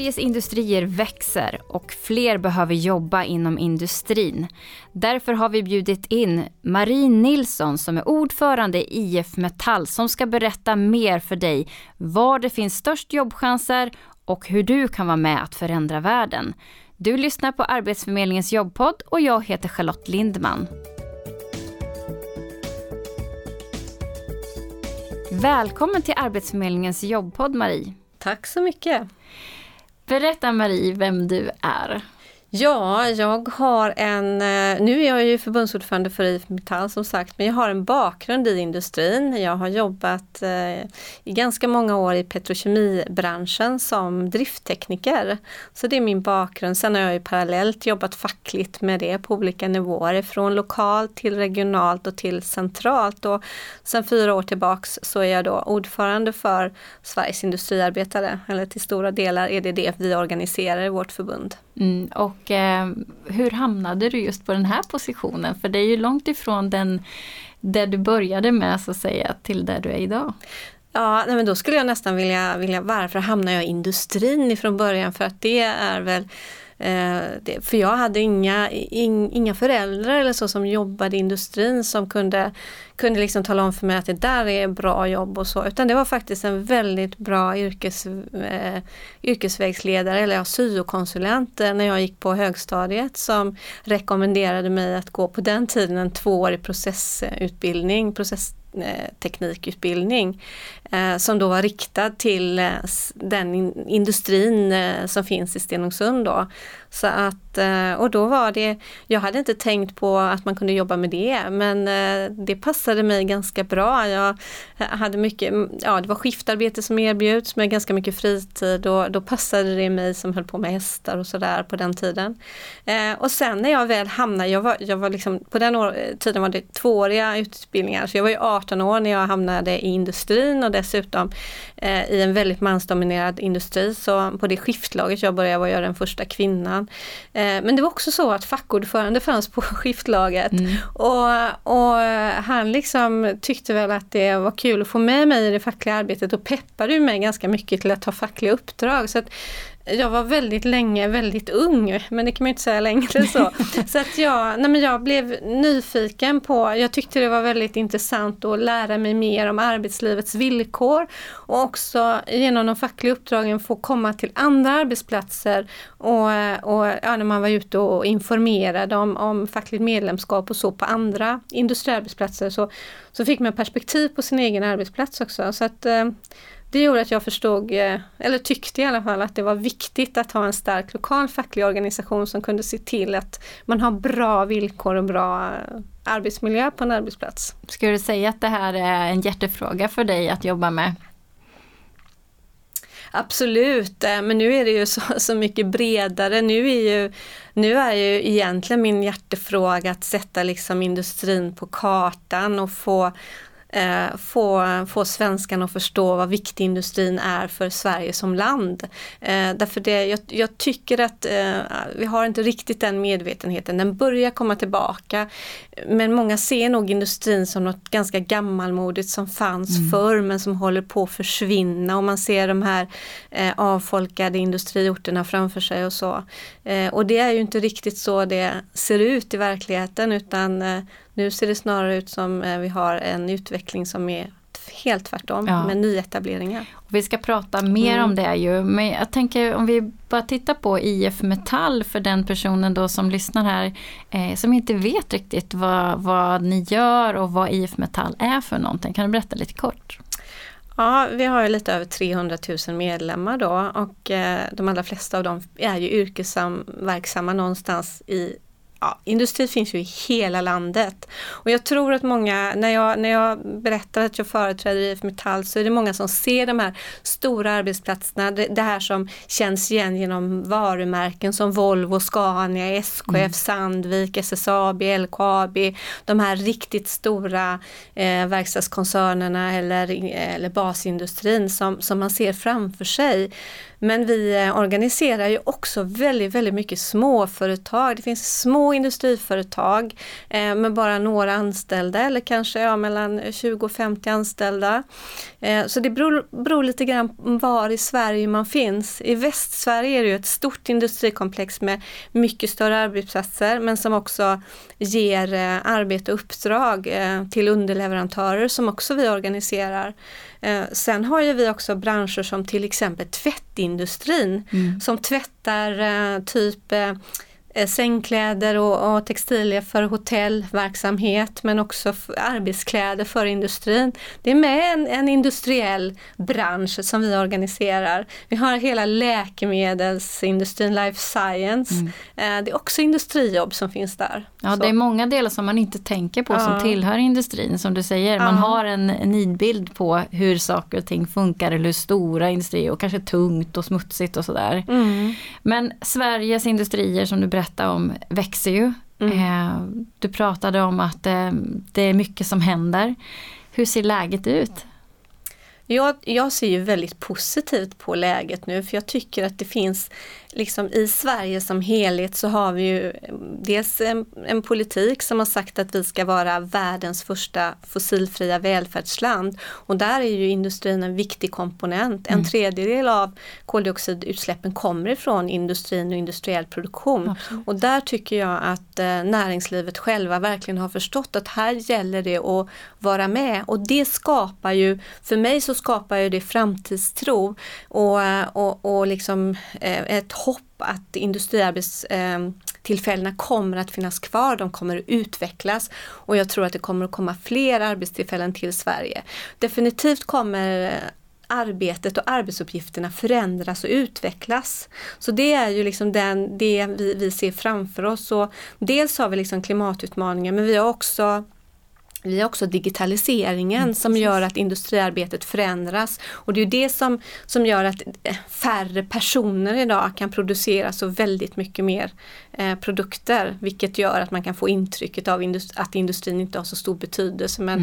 [0.00, 4.46] Sveriges industrier växer och fler behöver jobba inom industrin.
[4.92, 10.26] Därför har vi bjudit in Marie Nilsson som är ordförande i IF Metall som ska
[10.26, 13.90] berätta mer för dig var det finns störst jobbchanser
[14.24, 16.54] och hur du kan vara med att förändra världen.
[16.96, 20.66] Du lyssnar på Arbetsförmedlingens jobbpodd och jag heter Charlotte Lindman.
[25.32, 27.94] Välkommen till Arbetsförmedlingens jobbpodd Marie.
[28.18, 29.08] Tack så mycket.
[30.10, 32.02] Berätta Marie vem du är.
[32.52, 37.38] Ja, jag har en, eh, nu är jag ju förbundsordförande för IF Metall som sagt,
[37.38, 39.36] men jag har en bakgrund i industrin.
[39.36, 40.80] Jag har jobbat eh,
[41.24, 45.38] i ganska många år i petrokemibranschen som drifttekniker.
[45.74, 46.76] Så det är min bakgrund.
[46.76, 51.36] Sen har jag ju parallellt jobbat fackligt med det på olika nivåer, från lokalt till
[51.36, 53.24] regionalt och till centralt.
[53.24, 53.44] Och
[53.84, 59.10] sen fyra år tillbaks så är jag då ordförande för Sveriges industriarbetare, eller till stora
[59.10, 61.56] delar är det det vi organiserar i vårt förbund.
[61.80, 62.88] Mm, och eh,
[63.26, 65.54] hur hamnade du just på den här positionen?
[65.54, 67.02] För det är ju långt ifrån den
[67.60, 70.32] där du började med så att säga till där du är idag.
[70.92, 74.76] Ja, nej men då skulle jag nästan vilja, vilja varför hamnar jag i industrin ifrån
[74.76, 75.12] början?
[75.12, 76.28] För att det är väl
[76.80, 81.84] Eh, det, för jag hade inga, in, inga föräldrar eller så som jobbade i industrin
[81.84, 82.52] som kunde,
[82.96, 85.66] kunde liksom tala om för mig att det där är bra jobb och så.
[85.66, 88.82] Utan det var faktiskt en väldigt bra yrkes, eh,
[89.22, 95.28] yrkesvägsledare, eller ja, syokonsulent eh, när jag gick på högstadiet som rekommenderade mig att gå
[95.28, 99.08] på den tiden en tvåårig processutbildning, process Eh,
[100.90, 102.72] eh, som då var riktad till eh,
[103.14, 106.24] den in, industrin eh, som finns i Stenungsund.
[106.24, 106.46] Då.
[106.92, 110.72] Så att, eh, och då var det, jag hade inte tänkt på att man kunde
[110.72, 114.08] jobba med det men eh, det passade mig ganska bra.
[114.08, 114.38] Jag
[114.78, 119.10] eh, hade mycket, mm, ja det var skiftarbete som erbjuds med ganska mycket fritid och
[119.10, 122.38] då passade det mig som höll på med hästar och sådär på den tiden.
[123.18, 126.42] Och sen när jag väl hamnade, jag var, jag var liksom, på den år, tiden
[126.42, 130.64] var det tvååriga utbildningar så jag var ju 18 år när jag hamnade i industrin
[130.64, 131.30] och dessutom
[132.08, 133.94] i en väldigt mansdominerad industri.
[133.94, 136.79] Så på det skiftlaget jag började var jag den första kvinnan.
[137.32, 140.76] Eh, men det var också så att fackordförande fanns på skiftlaget mm.
[140.94, 141.26] och,
[141.62, 141.96] och
[142.44, 145.94] han liksom tyckte väl att det var kul att få med mig i det fackliga
[145.94, 149.10] arbetet och peppade mig ganska mycket till att ta fackliga uppdrag.
[149.10, 149.30] Så att
[149.84, 153.50] jag var väldigt länge väldigt ung, men det kan man inte säga längre så.
[153.86, 158.44] så att jag, nej men jag blev nyfiken på, jag tyckte det var väldigt intressant
[158.44, 164.12] att lära mig mer om arbetslivets villkor och också genom de fackliga uppdragen få komma
[164.12, 166.24] till andra arbetsplatser och,
[166.62, 170.84] och ja, när man var ute och informerade om, om fackligt medlemskap och så på
[170.84, 172.70] andra industriarbetsplatser så,
[173.12, 175.52] så fick man perspektiv på sin egen arbetsplats också.
[175.52, 176.04] Så att eh,
[176.70, 180.18] det gjorde att jag förstod, eh, eller tyckte i alla fall, att det var viktigt
[180.18, 184.44] att ha en stark lokal facklig organisation som kunde se till att man har bra
[184.44, 187.54] villkor och bra eh, arbetsmiljö på en arbetsplats.
[187.68, 190.94] Skulle du säga att det här är en hjärtefråga för dig att jobba med?
[193.12, 196.42] Absolut, eh, men nu är det ju så, så mycket bredare.
[196.42, 197.12] Nu är, ju,
[197.54, 203.12] nu är ju egentligen min hjärtefråga att sätta liksom industrin på kartan och få
[203.72, 208.82] eh, få, få svenskarna att förstå vad viktig industrin är för Sverige som land.
[209.20, 211.56] Eh, därför det, jag, jag tycker att eh,
[211.96, 215.28] vi har inte riktigt den medvetenheten, den börjar komma tillbaka.
[215.88, 219.90] Men många ser nog industrin som något ganska gammalmodigt som fanns mm.
[219.90, 222.88] förr men som håller på att försvinna och man ser de här
[223.30, 226.24] eh, avfolkade industriorterna framför sig och så.
[226.64, 230.82] Eh, och det är ju inte riktigt så det ser ut i verkligheten utan eh,
[231.20, 234.30] nu ser det snarare ut som eh, vi har en utveckling som är
[234.84, 235.66] helt tvärtom ja.
[235.66, 236.66] med nyetableringar.
[236.88, 238.04] Vi ska prata mer mm.
[238.04, 242.24] om det ju, men jag tänker om vi bara tittar på IF Metall för den
[242.24, 243.72] personen då som lyssnar här
[244.10, 248.58] eh, som inte vet riktigt vad, vad ni gör och vad IF Metall är för
[248.58, 248.92] någonting.
[248.92, 249.98] Kan du berätta lite kort?
[250.76, 252.36] Ja, vi har ju lite över 300
[252.68, 258.36] 000 medlemmar då och eh, de allra flesta av dem är ju yrkesverksamma någonstans i
[258.80, 261.08] ja, industri finns ju i hela landet.
[261.26, 265.44] Och jag tror att många, när jag, när jag berättar att jag företräder IF Metall
[265.44, 269.70] så är det många som ser de här stora arbetsplatserna, det, det här som känns
[269.70, 273.32] igen genom varumärken som Volvo, Scania, SKF, mm.
[273.32, 275.58] Sandvik, SSAB, LKAB,
[276.04, 277.58] de här riktigt stora
[277.94, 283.30] eh, verkstadskoncernerna eller, eller basindustrin som, som man ser framför sig.
[283.82, 287.96] Men vi eh, organiserar ju också väldigt, väldigt mycket småföretag.
[287.96, 289.96] Det finns små industriföretag
[290.28, 294.82] eh, med bara några anställda eller kanske ja, mellan 20 och 50 anställda.
[295.40, 299.00] Eh, så det beror, beror lite grann var i Sverige man finns.
[299.00, 301.80] I Västsverige är det ju ett stort industrikomplex med
[302.12, 304.42] mycket större arbetsplatser men som också
[304.78, 309.94] ger eh, arbete och uppdrag eh, till underleverantörer som också vi organiserar.
[310.40, 314.80] Eh, sen har ju vi också branscher som till exempel tvättindustrin mm.
[314.80, 316.92] som tvättar typ Eh,
[317.66, 323.92] sängkläder och, och, textilier för hotellverksamhet men också för arbetskläder för industrin.
[324.22, 328.06] Det är med en, en, industriell bransch som vi organiserar.
[328.28, 331.74] Vi har hela läkemedelsindustrin, life science.
[331.74, 331.86] Mm.
[332.16, 334.28] Eh, det är också industrijobb som finns där.
[334.42, 334.62] Ja, Så.
[334.62, 336.38] det är många delar som man inte tänker på ja.
[336.38, 337.58] som tillhör industrin.
[337.58, 338.40] Som du säger, man ja.
[338.40, 343.00] har en nidbild på hur saker och ting funkar eller hur stora industrier och kanske
[343.00, 344.64] tungt och smutsigt och sådär.
[344.68, 345.14] Mm.
[345.42, 348.72] Men Sveriges industrier som du berättade berätta om växer ju.
[348.98, 349.18] Mm.
[349.18, 351.30] Eh, du pratade om att eh,
[351.72, 352.94] det är mycket som händer.
[353.52, 354.66] Hur ser läget ut?
[355.66, 359.90] Jag, jag ser ju väldigt positivt på läget nu för jag tycker att det finns
[360.32, 362.92] liksom i Sverige som helhet så har vi ju
[363.42, 369.38] dels en, en, politik som har sagt att vi ska vara världens första fossilfria välfärdsland
[369.42, 372.06] och där är ju industrin en viktig komponent.
[372.06, 372.24] En mm.
[372.24, 373.12] tredjedel av
[373.46, 377.48] koldioxidutsläppen kommer ifrån industrin och industriell produktion Absolut.
[377.48, 382.18] och där tycker jag att eh, näringslivet själva verkligen har förstått att här gäller det
[382.18, 382.48] att
[382.78, 387.34] vara med och det skapar ju, för mig så skapar ju det framtidstro
[387.68, 394.36] och, eh, och, och liksom eh, ett hopp att industriarbetstillfällena eh, kommer att finnas kvar,
[394.36, 398.52] de kommer att utvecklas och jag tror att det kommer att komma fler arbetstillfällen till
[398.52, 399.02] Sverige.
[399.38, 400.72] Definitivt kommer eh,
[401.26, 404.68] arbetet och arbetsuppgifterna förändras och utvecklas.
[404.98, 408.12] Så det är ju liksom den, det vi, vi ser framför oss.
[408.12, 411.24] Och dels har vi liksom klimatutmaningar men vi har också
[412.02, 417.00] vi har också digitaliseringen mm, som gör att industriarbetet förändras och det är det som,
[417.26, 421.90] som gör att eh, färre personer idag kan producera så väldigt mycket mer
[422.32, 426.44] eh, produkter vilket gör att man kan få intrycket av industri, att industrin inte har
[426.44, 427.58] så stor betydelse men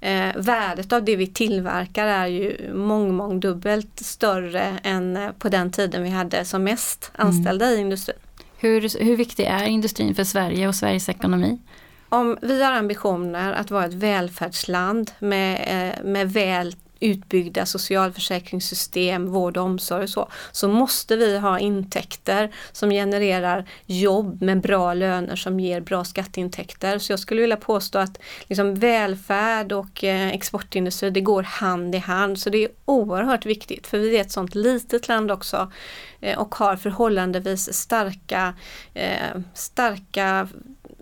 [0.00, 0.30] mm.
[0.30, 5.70] eh, värdet av det vi tillverkar är ju mång, mångdubbelt större än eh, på den
[5.70, 7.78] tiden vi hade som mest anställda mm.
[7.78, 8.16] i industrin.
[8.58, 11.58] Hur, hur viktig är industrin för Sverige och Sveriges ekonomi?
[12.12, 19.56] Om vi har ambitioner att vara ett välfärdsland med, eh, med väl utbyggda socialförsäkringssystem, vård
[19.56, 25.36] och omsorg och så, så måste vi ha intäkter som genererar jobb med bra löner
[25.36, 26.98] som ger bra skatteintäkter.
[26.98, 31.98] Så jag skulle vilja påstå att liksom välfärd och eh, exportindustri, det går hand i
[31.98, 32.38] hand.
[32.38, 35.72] Så det är oerhört viktigt för vi är ett sånt litet land också
[36.20, 38.54] eh, och har förhållandevis starka,
[39.54, 40.48] starka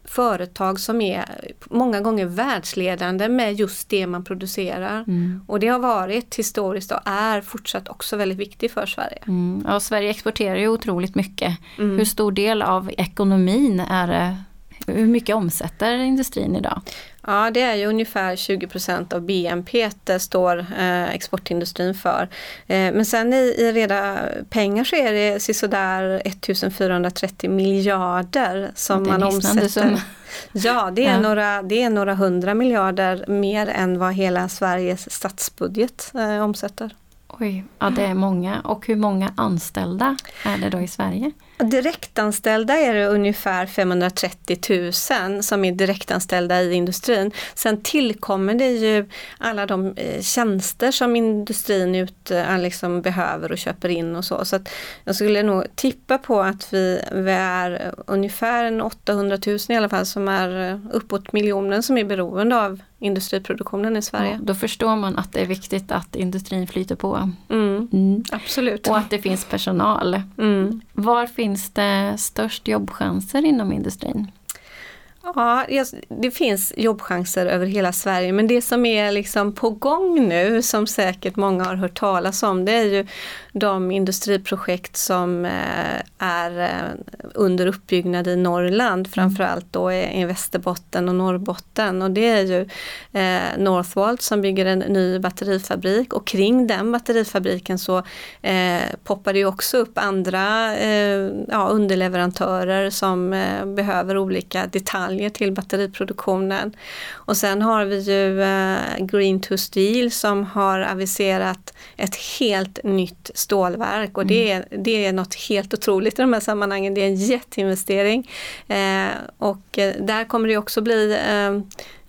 [0.05, 1.25] företag som är
[1.65, 5.05] många gånger världsledande med just det man producerar.
[5.07, 5.45] Mm.
[5.47, 9.23] Och det har varit historiskt och är fortsatt också väldigt viktigt för Sverige.
[9.27, 9.65] Mm.
[9.69, 11.59] Ja, Sverige exporterar ju otroligt mycket.
[11.79, 11.99] Mm.
[11.99, 14.37] Hur stor del av ekonomin är det?
[14.87, 16.83] Hur mycket omsätter industrin idag?
[17.31, 22.23] Ja, det är ju ungefär 20% av BNP står eh, exportindustrin för.
[22.67, 24.19] Eh, men sen i, i reda
[24.51, 29.69] pengar så är det sådär 1430 miljarder som man omsätter.
[29.69, 30.01] Som...
[30.53, 31.21] Ja, det är, ja.
[31.21, 36.95] Några, det är några hundra miljarder mer än vad hela Sveriges statsbudget eh, omsätter.
[37.29, 38.61] Oj, ja det är många.
[38.61, 41.33] Och hur många anställda är det då i Sverige?
[41.63, 44.93] Direktanställda är det ungefär 530
[45.31, 47.33] 000 som är direktanställda i industrin.
[47.55, 53.59] Sen tillkommer det ju alla de eh, tjänster som industrin ut, eh, liksom behöver och
[53.59, 54.45] köper in och så.
[54.45, 54.59] Så
[55.05, 60.07] jag skulle nog tippa på att vi, vi är ungefär 800 000 i alla fall
[60.07, 64.33] som är eh, uppåt miljonen som är beroende av industriproduktionen i Sverige.
[64.33, 67.31] Ja, då förstår man att det är viktigt att industrin flyter på.
[67.49, 68.25] Mm, mm.
[68.33, 68.87] Absolut.
[68.87, 70.23] Och att det finns personal.
[70.39, 70.81] Mm.
[70.93, 74.31] Var finns det störst jobbchanser inom industrin?
[75.23, 75.67] Ja,
[76.09, 80.87] det finns jobbchanser över hela Sverige men det som är liksom på gång nu som
[80.87, 83.07] säkert många har hört talas om det är ju
[83.53, 89.11] de industriprojekt som eh, är eh, under uppbyggnad i Norrland mm.
[89.11, 92.61] framförallt då i Västerbotten och Norrbotten och det är ju
[93.21, 98.03] eh, Northvolt som bygger en ny batterifabrik och kring den batterifabriken så
[99.05, 100.77] poppar det också upp andra
[101.49, 103.31] ja, underleverantörer som
[103.77, 106.77] behöver olika detaljer till batteriproduktionen.
[107.13, 108.37] Och sen har vi ju
[109.07, 114.65] Green to Steel som har aviserat ett helt nytt stålverk och det, mm.
[114.71, 116.95] är, det är något helt otroligt i de här sammanhangen.
[116.95, 118.31] Det är en jätteinvestering
[118.69, 121.61] eh, och eh, där kommer det också bli eh,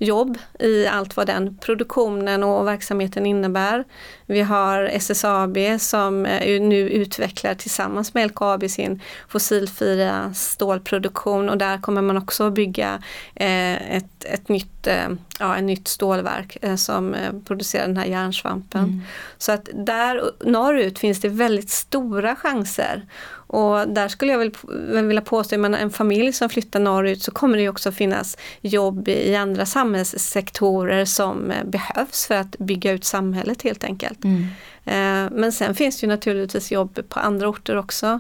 [0.02, 3.84] jobb i allt vad den produktionen och verksamheten innebär.
[4.26, 11.78] Vi har SSAB som eh, nu utvecklar tillsammans med LKAB sin fossilfria stålproduktion och där
[11.78, 13.04] kommer man också bygga
[13.36, 17.16] eh, ett, ett nytt, eh, ja, en nytt stålverk som
[17.46, 18.84] producerar den här järnsvampen.
[18.84, 19.02] Mm.
[19.38, 23.06] Så att där norrut finns det väldigt stora chanser
[23.52, 27.58] och där skulle jag väl vilja påstå, att en familj som flyttar norrut så kommer
[27.58, 33.62] det också finnas jobb i andra samhällssektorer som eh, behövs för att bygga ut samhället
[33.62, 34.24] helt enkelt.
[34.24, 34.44] Mm.
[34.86, 38.20] Eh, men sen finns det ju naturligtvis jobb på andra orter också.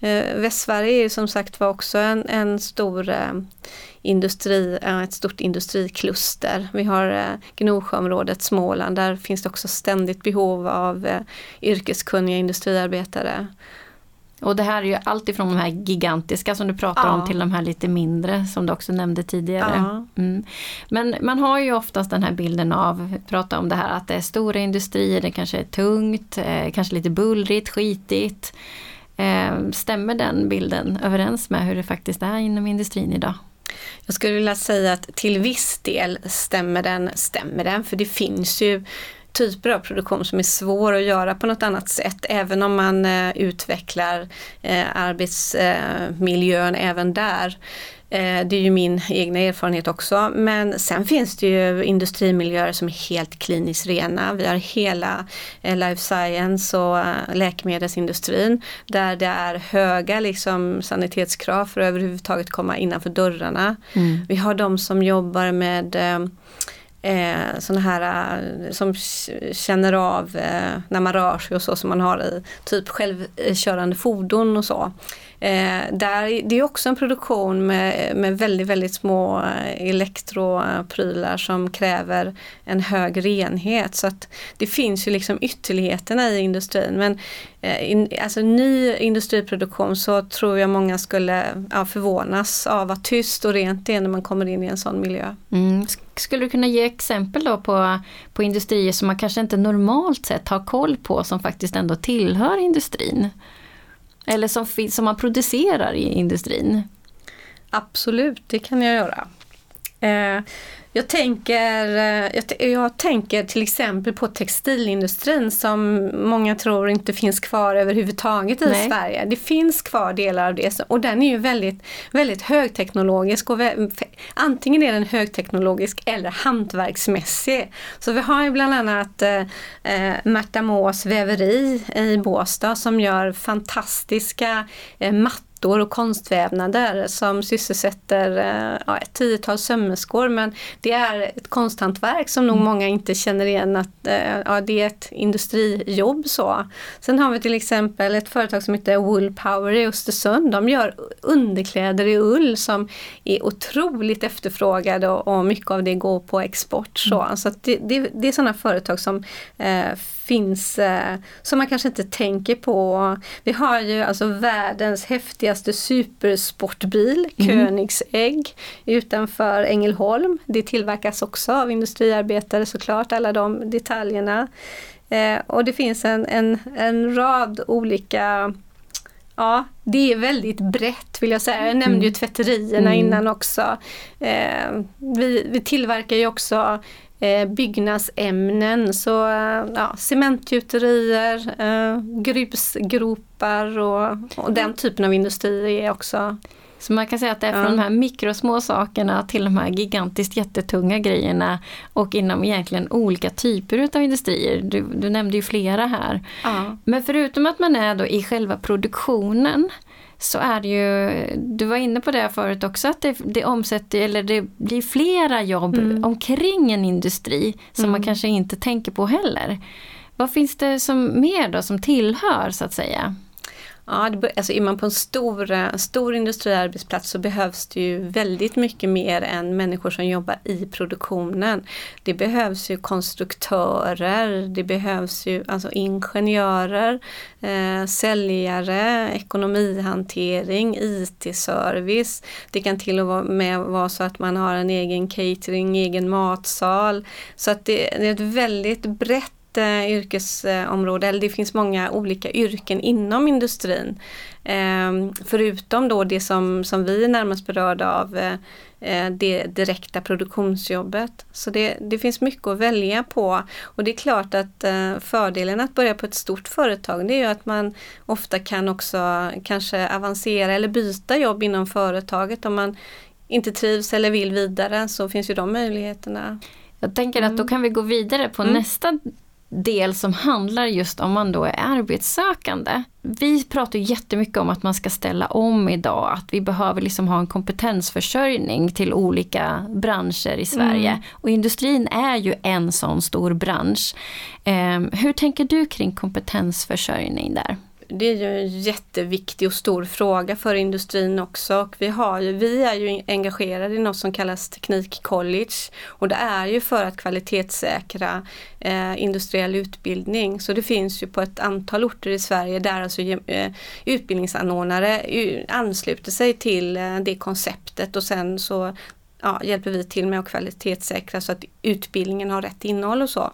[0.00, 3.14] Eh, Västsverige är som sagt var också en, en stor
[4.02, 6.68] industri, ett stort industrikluster.
[6.72, 11.08] Vi har Gnosjöområdet, Småland, där finns det också ständigt behov av
[11.62, 13.46] yrkeskunniga industriarbetare.
[14.40, 17.12] Och det här är ju allt ifrån de här gigantiska som du pratar ja.
[17.12, 19.74] om till de här lite mindre som du också nämnde tidigare.
[19.76, 20.06] Ja.
[20.22, 20.44] Mm.
[20.88, 24.14] Men man har ju oftast den här bilden av, prata om det här att det
[24.14, 28.52] är stora industrier, det kanske är tungt, eh, kanske lite bullrigt, skitigt.
[29.16, 33.34] Eh, stämmer den bilden överens med hur det faktiskt är inom industrin idag?
[34.06, 38.62] Jag skulle vilja säga att till viss del stämmer den, stämmer den, för det finns
[38.62, 38.84] ju
[39.38, 42.26] typer av produktion som är svår att göra på något annat sätt.
[42.28, 44.28] Även om man eh, utvecklar
[44.62, 47.58] eh, arbetsmiljön även där.
[48.10, 50.32] Eh, det är ju min egna erfarenhet också.
[50.34, 54.34] Men sen finns det ju industrimiljöer som är helt kliniskt rena.
[54.34, 55.26] Vi har hela
[55.62, 62.50] eh, life science och eh, läkemedelsindustrin där det är höga liksom, sanitetskrav för att överhuvudtaget
[62.50, 63.76] komma innanför dörrarna.
[63.92, 64.26] Mm.
[64.28, 65.96] Vi har de som jobbar med
[67.02, 68.94] eh, sådana här eh, som
[69.52, 73.96] känner av eh, när man rör sig och så som man har i typ självkörande
[73.96, 74.92] fordon och så.
[75.40, 81.70] Eh, där, det är också en produktion med, med väldigt, väldigt små eh, elektroprylar som
[81.70, 83.94] kräver en hög renhet.
[83.94, 86.94] Så att det finns ju liksom ytterligheterna i industrin.
[86.94, 87.18] Men
[87.60, 93.44] eh, in, alltså ny industriproduktion så tror jag många skulle ja, förvånas av vad tyst
[93.44, 95.34] och rent det är när man kommer in i en sån miljö.
[95.52, 95.86] Mm.
[96.16, 97.98] Skulle du kunna ge exempel då på,
[98.32, 102.58] på industrier som man kanske inte normalt sett har koll på som faktiskt ändå tillhör
[102.58, 103.28] industrin?
[104.28, 106.82] Eller som, som man producerar i industrin?
[107.70, 109.28] Absolut, det kan jag göra.
[110.00, 110.40] Eh,
[110.92, 117.40] jag tänker, eh, jag, jag, tänker till exempel på textilindustrin som många tror inte finns
[117.40, 118.88] kvar överhuvudtaget i Nej.
[118.88, 119.24] Sverige.
[119.24, 123.50] Det finns kvar delar av det och den är ju väldigt, väldigt högteknologisk.
[123.50, 123.58] Och
[124.34, 127.72] antingen är den högteknologisk eller hantverksmässig.
[127.98, 129.40] Så vi har ju bland annat eh,
[129.82, 137.42] eh Märta Mås väveri i Båstad som gör fantastiska eh, mattor mattor och konstvävnader som
[137.42, 142.64] sysselsätter eh, ja, ett tiotal sömmerskor men det är ett konsthantverk som nog mm.
[142.64, 146.26] många inte känner igen att eh, ja, det är ett industrijobb.
[146.26, 146.66] Så.
[147.00, 150.52] Sen har vi till exempel ett företag som heter Wool Power i Östersund.
[150.52, 152.88] De gör underkläder i ull som
[153.24, 156.98] är otroligt efterfrågade och, och mycket av det går på export.
[156.98, 157.36] Så, mm.
[157.36, 159.24] så det, det, det, är sådana företag som
[159.58, 159.94] eh,
[160.28, 163.16] finns eh, som man kanske inte tänker på.
[163.44, 167.66] Vi har ju alltså världens häftigaste supersportbil, mm.
[167.66, 168.54] Koenigsegg,
[168.86, 170.38] utanför Ängelholm.
[170.46, 174.48] Det tillverkas också av industriarbetare såklart, alla de detaljerna.
[175.08, 178.54] Eh, och det finns en, en, en rad olika
[179.36, 181.66] Ja, det är väldigt brett vill jag säga.
[181.66, 182.12] Jag nämnde ju mm.
[182.12, 183.06] tvätterierna mm.
[183.06, 183.76] innan också.
[184.20, 186.82] Eh, vi, vi tillverkar ju också
[187.20, 195.90] eh, byggnadsämnen, så eh, ja, cementgjuterier, eh, grusgropar och, och den typen av industri är
[195.90, 196.36] också
[196.78, 197.70] så man kan säga att det är från ja.
[197.70, 201.58] de här mikrosmå sakerna till de här gigantiskt jättetunga grejerna
[201.92, 204.60] och inom egentligen olika typer utav industrier.
[204.62, 206.20] Du, du nämnde ju flera här.
[206.44, 206.76] Ja.
[206.84, 209.70] Men förutom att man är då i själva produktionen
[210.18, 214.00] så är det ju, du var inne på det förut också, att det, det omsätter,
[214.00, 216.04] eller det blir flera jobb mm.
[216.04, 217.92] omkring en industri som mm.
[217.92, 219.58] man kanske inte tänker på heller.
[220.16, 223.14] Vad finns det som mer då som tillhör så att säga?
[223.90, 228.08] Ja, det, alltså är man på en stor, eh, stor industriarbetsplats så behövs det ju
[228.08, 231.66] väldigt mycket mer än människor som jobbar i produktionen.
[232.02, 237.00] Det behövs ju konstruktörer, det behövs ju alltså ingenjörer,
[237.40, 242.22] eh, säljare, ekonomihantering, IT-service.
[242.50, 247.06] Det kan till och med vara så att man har en egen catering, egen matsal.
[247.36, 252.30] Så att det, det är ett väldigt brett eh, yrkesområde, eller det finns många olika
[252.30, 254.00] yrken inom industrin.
[254.44, 254.92] Eh,
[255.24, 258.34] förutom då det som, som vi är närmast berörda av, eh,
[258.80, 261.26] eh, det direkta produktionsjobbet.
[261.32, 263.42] Så det, det finns mycket att välja på.
[263.62, 267.18] Och det är klart att eh, fördelen att börja på ett stort företag det är
[267.18, 267.74] ju att man
[268.06, 272.76] ofta kan också kanske avancera eller byta jobb inom företaget om man
[273.28, 276.40] inte trivs eller vill vidare så finns ju de möjligheterna.
[276.80, 277.48] Jag tänker att då mm.
[277.48, 278.54] kan vi gå vidare på mm.
[278.54, 278.98] nästa
[279.48, 282.82] del som handlar just om man då är arbetssökande.
[283.02, 287.18] Vi pratar jättemycket om att man ska ställa om idag, att vi behöver liksom ha
[287.18, 290.90] en kompetensförsörjning till olika branscher i Sverige.
[290.90, 291.02] Mm.
[291.12, 293.94] Och industrin är ju en sån stor bransch.
[294.44, 297.56] Eh, hur tänker du kring kompetensförsörjning där?
[297.88, 301.56] Det är ju en jätteviktig och stor fråga för industrin också.
[301.56, 306.14] Och vi, har ju, vi är ju engagerade i något som kallas Teknikcollege och det
[306.14, 308.26] är ju för att kvalitetssäkra
[308.60, 310.40] eh, industriell utbildning.
[310.40, 313.52] Så det finns ju på ett antal orter i Sverige där alltså eh,
[313.84, 318.76] utbildningsanordnare eh, ansluter sig till eh, det konceptet och sen så
[319.22, 323.32] ja, hjälper vi till med att kvalitetssäkra så att utbildningen har rätt innehåll och så.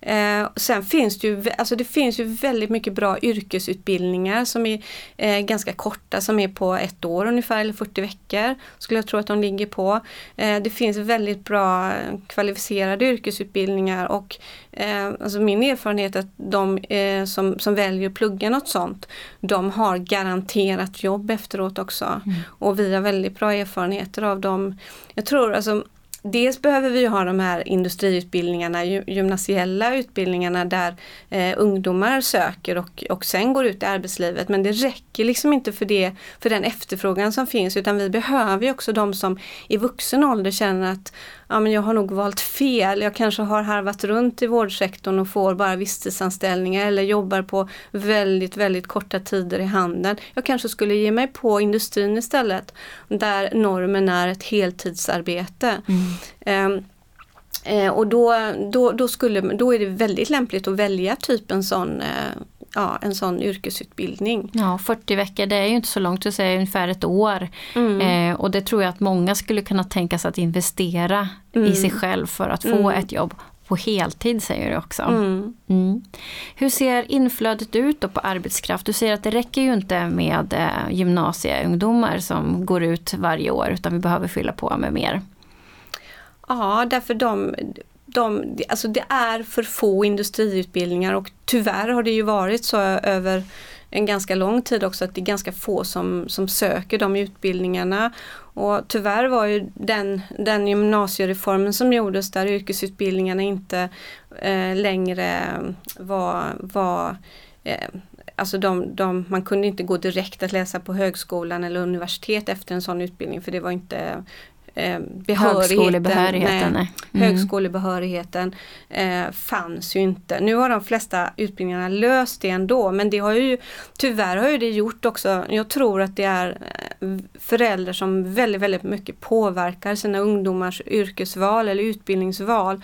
[0.00, 4.82] Eh, sen finns det ju, alltså det finns ju väldigt mycket bra yrkesutbildningar som är
[5.16, 9.18] eh, ganska korta, som är på ett år ungefär, eller 40 veckor, skulle jag tro
[9.18, 10.00] att de ligger på.
[10.36, 11.92] Eh, det finns väldigt bra
[12.26, 14.36] kvalificerade yrkesutbildningar och
[14.72, 19.08] eh, alltså min erfarenhet är att de eh, som, som väljer att plugga något sånt,
[19.40, 22.04] de har garanterat jobb efteråt också.
[22.04, 22.38] Mm.
[22.46, 24.78] Och vi har väldigt bra erfarenheter av dem.
[25.22, 25.84] Jag tror alltså
[26.24, 30.94] Dels behöver vi ha de här industriutbildningarna, gymnasiella utbildningarna där
[31.30, 34.48] eh, ungdomar söker och, och sen går ut i arbetslivet.
[34.48, 38.66] Men det räcker liksom inte för, det, för den efterfrågan som finns utan vi behöver
[38.66, 39.38] ju också de som
[39.68, 41.12] i vuxen ålder känner att
[41.48, 43.00] ja, men jag har nog valt fel.
[43.00, 48.56] Jag kanske har harvat runt i vårdsektorn och får bara visstidsanställningar eller jobbar på väldigt,
[48.56, 50.16] väldigt korta tider i handeln.
[50.34, 52.74] Jag kanske skulle ge mig på industrin istället
[53.08, 55.82] där normen är ett heltidsarbete.
[55.86, 56.84] Mm.
[56.84, 56.84] Um,
[57.90, 62.00] och då, då, då, skulle, då är det väldigt lämpligt att välja typ en sån
[62.00, 62.32] eh,
[62.74, 64.50] ja, en sån yrkesutbildning.
[64.52, 67.48] Ja, 40 veckor det är ju inte så långt, det är ungefär ett år.
[67.74, 68.00] Mm.
[68.00, 71.72] Eh, och det tror jag att många skulle kunna tänka sig att investera mm.
[71.72, 72.98] i sig själv för att få mm.
[72.98, 73.34] ett jobb
[73.72, 75.02] på heltid säger du också.
[75.02, 75.54] Mm.
[75.68, 76.02] Mm.
[76.54, 78.86] Hur ser inflödet ut då på arbetskraft?
[78.86, 83.68] Du säger att det räcker ju inte med eh, gymnasieungdomar som går ut varje år
[83.70, 85.20] utan vi behöver fylla på med mer.
[86.48, 87.54] Ja, därför de,
[88.14, 93.42] de, alltså det är för få industriutbildningar och tyvärr har det ju varit så över
[93.94, 98.12] en ganska lång tid också att det är ganska få som, som söker de utbildningarna.
[98.54, 103.88] Och tyvärr var ju den, den gymnasiereformen som gjordes där yrkesutbildningarna inte
[104.38, 107.16] eh, längre mm, var, var
[107.64, 107.88] eh,
[108.36, 112.74] Alltså de, de, man kunde inte gå direkt att läsa på högskolan eller universitet efter
[112.74, 114.24] en sån utbildning för det var inte
[114.74, 115.00] eh,
[115.36, 117.28] högskolebehörigheten, nej, mm.
[117.28, 118.54] högskolebehörigheten
[118.88, 120.40] eh, fanns ju inte.
[120.40, 123.58] Nu har de flesta utbildningarna löst det ändå men det har ju
[123.98, 126.58] tyvärr har ju det gjort också, jag tror att det är
[127.00, 127.08] eh,
[127.38, 132.80] föräldrar som väldigt, väldigt mycket påverkar sina ungdomars yrkesval eller utbildningsval.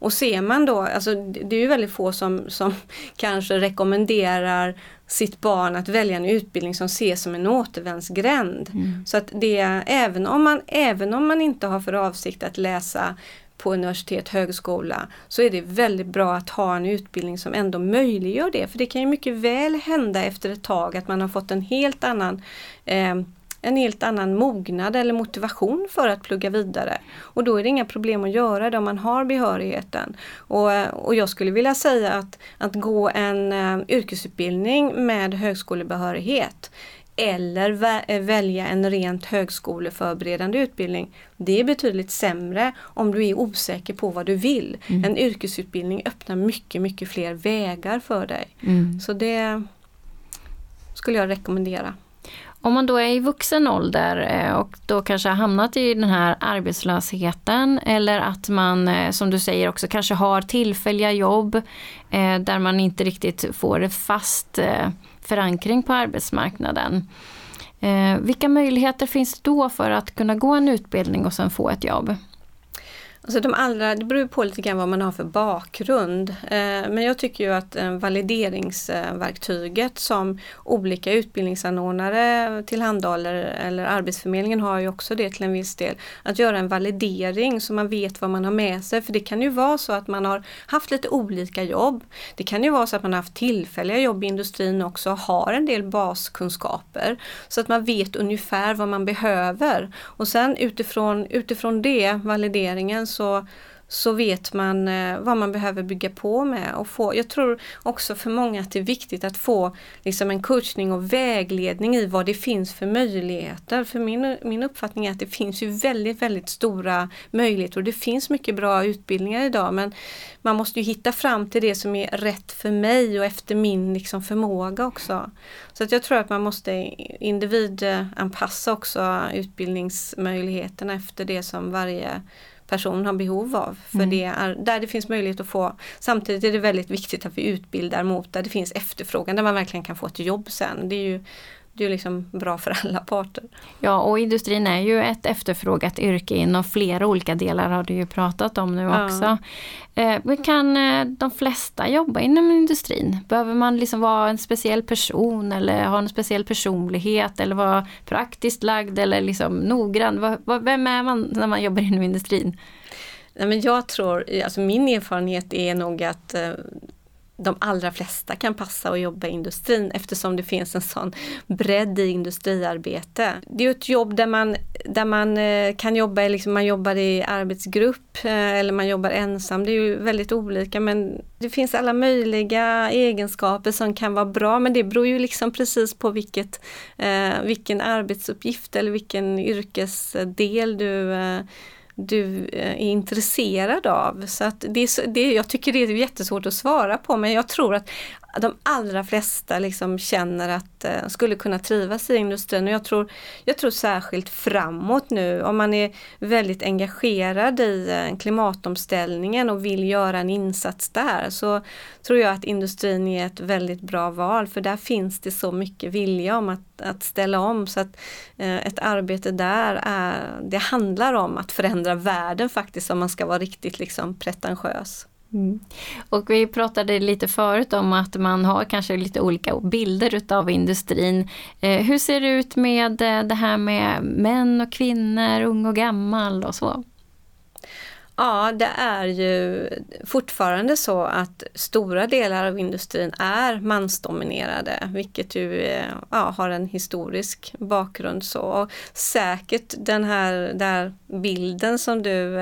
[0.00, 2.74] Och ser man då, alltså det är ju väldigt få som, som
[3.16, 4.74] kanske rekommenderar
[5.12, 8.70] sitt barn att välja en utbildning som ses som en återvändsgränd.
[8.74, 9.06] Mm.
[9.06, 13.16] Så att det, även om, man, även om man inte har för avsikt att läsa
[13.56, 18.50] på universitet, högskola, så är det väldigt bra att ha en utbildning som ändå möjliggör
[18.50, 18.66] det.
[18.66, 21.62] För det kan ju mycket väl hända efter ett tag att man har fått en
[21.62, 22.42] helt annan
[22.84, 23.14] eh,
[23.62, 26.98] en helt annan mognad eller motivation för att plugga vidare.
[27.18, 30.16] Och då är det inga problem att göra det om man har behörigheten.
[30.36, 36.70] Och, och jag skulle vilja säga att, att gå en uh, yrkesutbildning med högskolebehörighet
[37.16, 41.14] eller vä eh, välja en rent högskoleförberedande utbildning.
[41.36, 44.76] Det är betydligt sämre om du är osäker på vad du vill.
[44.86, 45.04] Mm.
[45.04, 48.48] En yrkesutbildning öppnar mycket, mycket fler vägar för dig.
[48.60, 49.00] Mm.
[49.00, 49.62] Så det
[50.94, 51.94] skulle jag rekommendera.
[52.62, 56.10] Om man då är i vuxen ålder eh, och då kanske har hamnat i den
[56.10, 61.54] här arbetslösheten eller att man eh, som du säger också kanske har tillfälliga jobb
[62.10, 64.58] eh, där man inte riktigt får fast
[65.20, 67.08] förankring på arbetsmarknaden.
[68.20, 71.84] Vilka möjligheter finns det då för att kunna gå en utbildning och sen få ett
[71.84, 72.14] jobb?
[73.22, 76.30] Alltså de allra, det beror på lite grann vad man har för bakgrund.
[76.30, 84.78] Eh, men jag tycker ju att eh, valideringsverktyget som olika utbildningsanordnare tillhandahåller, eller Arbetsförmedlingen har
[84.78, 88.30] ju också det till en viss del, att göra en validering så man vet vad
[88.30, 89.02] man har med sig.
[89.02, 92.04] För det kan ju vara så att man har haft lite olika jobb.
[92.34, 95.18] Det kan ju vara så att man har haft tillfälliga jobb i industrin också och
[95.18, 97.16] har en del baskunskaper.
[97.48, 99.92] Så att man vet ungefär vad man behöver.
[99.98, 103.46] Och sen utifrån, utifrån det, valideringen, så,
[103.90, 106.74] så vet man eh, vad man behöver bygga på med.
[106.74, 110.42] Och få, jag tror också för många att det är viktigt att få liksom en
[110.42, 113.84] coachning och vägledning i vad det finns för möjligheter.
[113.84, 117.92] För min, min uppfattning är att det finns ju väldigt, väldigt stora möjligheter och det
[117.92, 119.94] finns mycket bra utbildningar idag men
[120.42, 123.94] man måste ju hitta fram till det som är rätt för mig och efter min
[123.94, 125.30] liksom, förmåga också.
[125.72, 126.72] Så att jag tror att man måste
[127.20, 132.22] individanpassa också utbildningsmöjligheterna efter det som varje
[132.70, 133.78] person har behov av.
[133.88, 134.10] För mm.
[134.10, 135.76] det är där det finns möjlighet att få.
[135.98, 139.54] Samtidigt är det väldigt viktigt att vi utbildar mot där det finns efterfrågan, där man
[139.54, 140.88] verkligen kan få ett jobb sen.
[140.88, 141.24] Det är ju
[141.80, 143.44] det är liksom bra för alla parter.
[143.80, 148.06] Ja och industrin är ju ett efterfrågat yrke inom flera olika delar har du ju
[148.06, 149.04] pratat om nu ja.
[149.04, 149.38] också.
[149.94, 153.18] Eh, kan eh, de flesta jobba inom industrin?
[153.28, 158.62] Behöver man liksom vara en speciell person eller ha en speciell personlighet eller vara praktiskt
[158.62, 160.36] lagd eller liksom noggrann?
[160.62, 162.56] Vem är man när man jobbar inom industrin?
[163.34, 166.50] Nej, men jag tror, alltså min erfarenhet är nog att eh,
[167.40, 171.12] de allra flesta kan passa och jobba i industrin eftersom det finns en sån
[171.46, 173.34] bredd i industriarbete.
[173.46, 177.22] Det är ett jobb där man, där man eh, kan jobba, liksom man jobbar i
[177.22, 179.64] arbetsgrupp eh, eller man jobbar ensam.
[179.66, 184.58] Det är ju väldigt olika men det finns alla möjliga egenskaper som kan vara bra
[184.58, 186.60] men det beror ju liksom precis på vilket,
[186.96, 191.14] eh, vilken arbetsuppgift eller vilken yrkesdel du
[192.06, 194.26] du eh, är intresserad av.
[194.26, 197.48] Så att det är, det, jag tycker det är jättesvårt att svara på men jag
[197.48, 197.90] tror att
[198.38, 202.64] de allra flesta liksom känner att eh, skulle kunna trivas i industrin.
[202.66, 203.12] Och jag tror,
[203.44, 209.88] jag tror särskilt framåt nu om man är väldigt engagerad i eh, klimatomställningen och vill
[209.88, 211.60] göra en insats där så
[212.02, 215.92] tror jag att industrin är ett väldigt bra val för där finns det så mycket
[215.92, 217.96] vilja om att, att ställa om så att
[218.36, 223.26] eh, ett arbete där är, det handlar om att förändra världen faktiskt om man ska
[223.26, 225.06] vara riktigt liksom pretentiös.
[225.32, 225.60] Mm.
[226.08, 231.28] Och vi pratade lite förut om att man har kanske lite olika bilder utav industrin.
[231.60, 235.76] Eh, hur ser det ut med eh, det här med män och kvinnor, ung och
[235.76, 236.84] gammal och så?
[238.16, 239.68] Ja, det är ju
[240.04, 246.66] fortfarande så att stora delar av industrin är mansdominerade, vilket ju eh, ja, har en
[246.66, 248.24] historisk bakgrund.
[248.24, 248.40] så.
[248.40, 252.38] Och säkert den här där bilden som du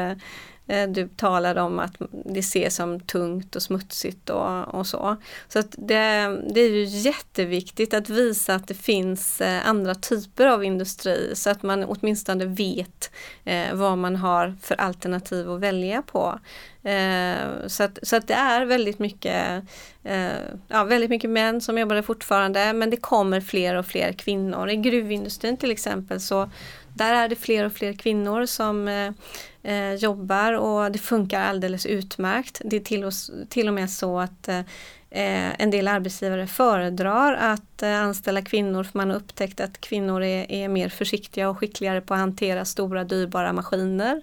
[0.68, 5.16] Eh, du talade om att det ses som tungt och smutsigt och, och så.
[5.48, 10.46] Så att det, det, är ju jätteviktigt att visa att det finns eh, andra typer
[10.46, 13.11] av industri så att man åtminstone vet
[13.44, 16.38] eh, vad man har för alternativ att välja på.
[16.83, 19.64] Eh, så, att, så att det är väldigt mycket,
[20.04, 20.28] eh,
[20.68, 24.68] ja, väldigt mycket män som jobbar där fortfarande men det kommer fler och fler kvinnor.
[24.68, 26.50] I gruvindustrin till exempel så
[26.98, 29.12] där är det fler och fler kvinnor som eh,
[29.62, 32.61] eh, jobbar och det funkar alldeles utmärkt.
[32.64, 33.12] Det är till och,
[33.48, 34.48] till och med så att
[35.11, 40.22] eh, en del arbetsgivare föredrar att eh, anställa kvinnor för man har upptäckt att kvinnor
[40.22, 44.22] är, är mer försiktiga och skickligare på att hantera stora dyrbara maskiner.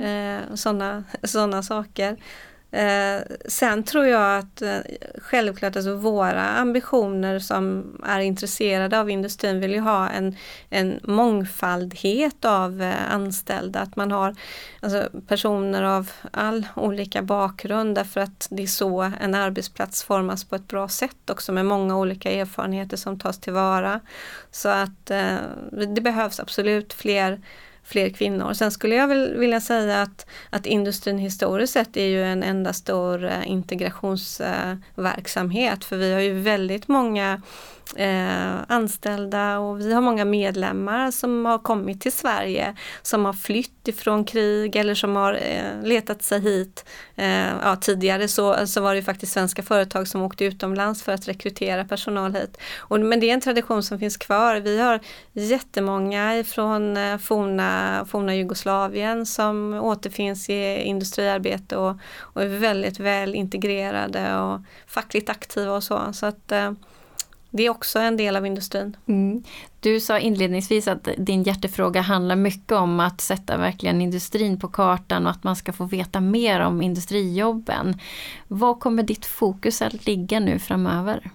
[0.00, 2.16] Eh, Sådana såna saker.
[2.72, 4.78] Eh, sen tror jag att eh,
[5.18, 10.36] självklart alltså våra ambitioner som är intresserade av industrin vill ju ha en,
[10.70, 13.80] en mångfaldhet av eh, anställda.
[13.80, 14.36] Att man har
[14.80, 20.56] alltså, personer av all olika bakgrund därför att det är så en arbetsplats formas på
[20.56, 24.00] ett bra sätt också med många olika erfarenheter som tas tillvara.
[24.50, 25.36] Så att eh,
[25.70, 27.40] det behövs absolut fler
[27.84, 28.52] fler kvinnor.
[28.52, 32.72] Sen skulle jag väl vilja säga att, att industrin historiskt sett är ju en enda
[32.72, 37.42] stor eh, integrationsverksamhet för vi har ju väldigt många
[37.96, 43.88] eh, anställda och vi har många medlemmar som har kommit till Sverige som har flytt
[43.88, 46.84] ifrån krig eller som har eh, letat sig hit.
[47.16, 51.28] Eh, ja, tidigare så, så var det faktiskt svenska företag som åkte utomlands för att
[51.28, 52.58] rekrytera personal hit.
[52.78, 54.56] Och, men det är en tradition som finns kvar.
[54.56, 55.00] Vi har
[55.32, 57.18] jättemånga ifrån eh,
[57.72, 65.30] forna, forna Jugoslavien som återfinns i industriarbete och, och är väldigt väl integrerade och fackligt
[65.30, 66.12] aktiva och så.
[66.12, 66.72] så att, eh,
[67.50, 68.96] det är också en del av industrin.
[69.06, 69.42] Mm.
[69.80, 75.26] Du sa inledningsvis att din hjärtefråga handlar mycket om att sätta verkligen industrin på kartan
[75.26, 77.98] och att man ska få veta mer om industrijobben.
[78.48, 81.30] Vad kommer ditt fokus att ligga nu framöver?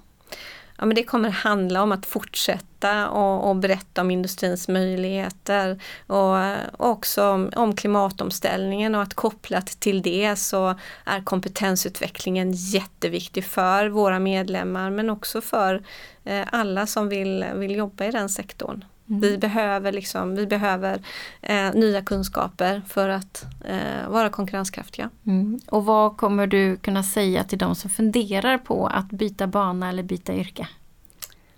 [0.77, 6.35] Ja, men det kommer handla om att fortsätta och, och berätta om industrins möjligheter och,
[6.77, 13.89] och också om, om, klimatomställningen och att kopplat till det så är kompetensutvecklingen jätteviktig för
[13.89, 15.83] våra medlemmar men också för
[16.23, 18.85] eh, alla som vill, vill jobba i den sektorn.
[19.09, 19.21] Mm.
[19.21, 21.01] Vi behöver, liksom, vi behöver
[21.41, 25.09] eh, nya kunskaper för att eh, vara konkurrenskraftiga.
[25.25, 25.59] Mm.
[25.67, 30.03] Och vad kommer du kunna säga till de som funderar på att byta bana eller
[30.03, 30.67] byta yrke?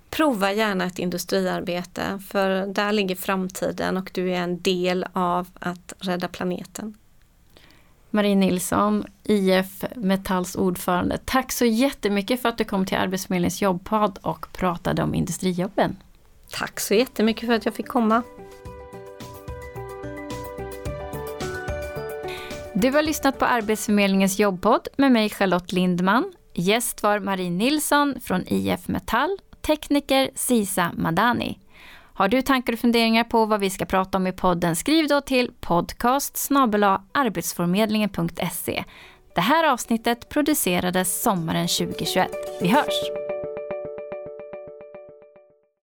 [0.09, 5.93] Prova gärna ett industriarbete för där ligger framtiden och du är en del av att
[5.99, 6.97] rädda planeten.
[8.09, 11.17] Marie Nilsson, IF Metalls ordförande.
[11.25, 15.95] Tack så jättemycket för att du kom till Arbetsförmedlingens jobbpodd och pratade om industrijobben.
[16.51, 18.23] Tack så jättemycket för att jag fick komma.
[22.73, 26.33] Du har lyssnat på Arbetsförmedlingens jobbpodd med mig Charlotte Lindman.
[26.53, 31.59] Gäst var Marie Nilsson från IF Metall, tekniker Sisa Madani.
[32.19, 35.21] Har du tankar och funderingar på vad vi ska prata om i podden, skriv då
[35.21, 36.49] till podcast
[37.11, 38.83] arbetsförmedlingen.se.
[39.35, 42.29] Det här avsnittet producerades sommaren 2021.
[42.61, 43.38] Vi hörs!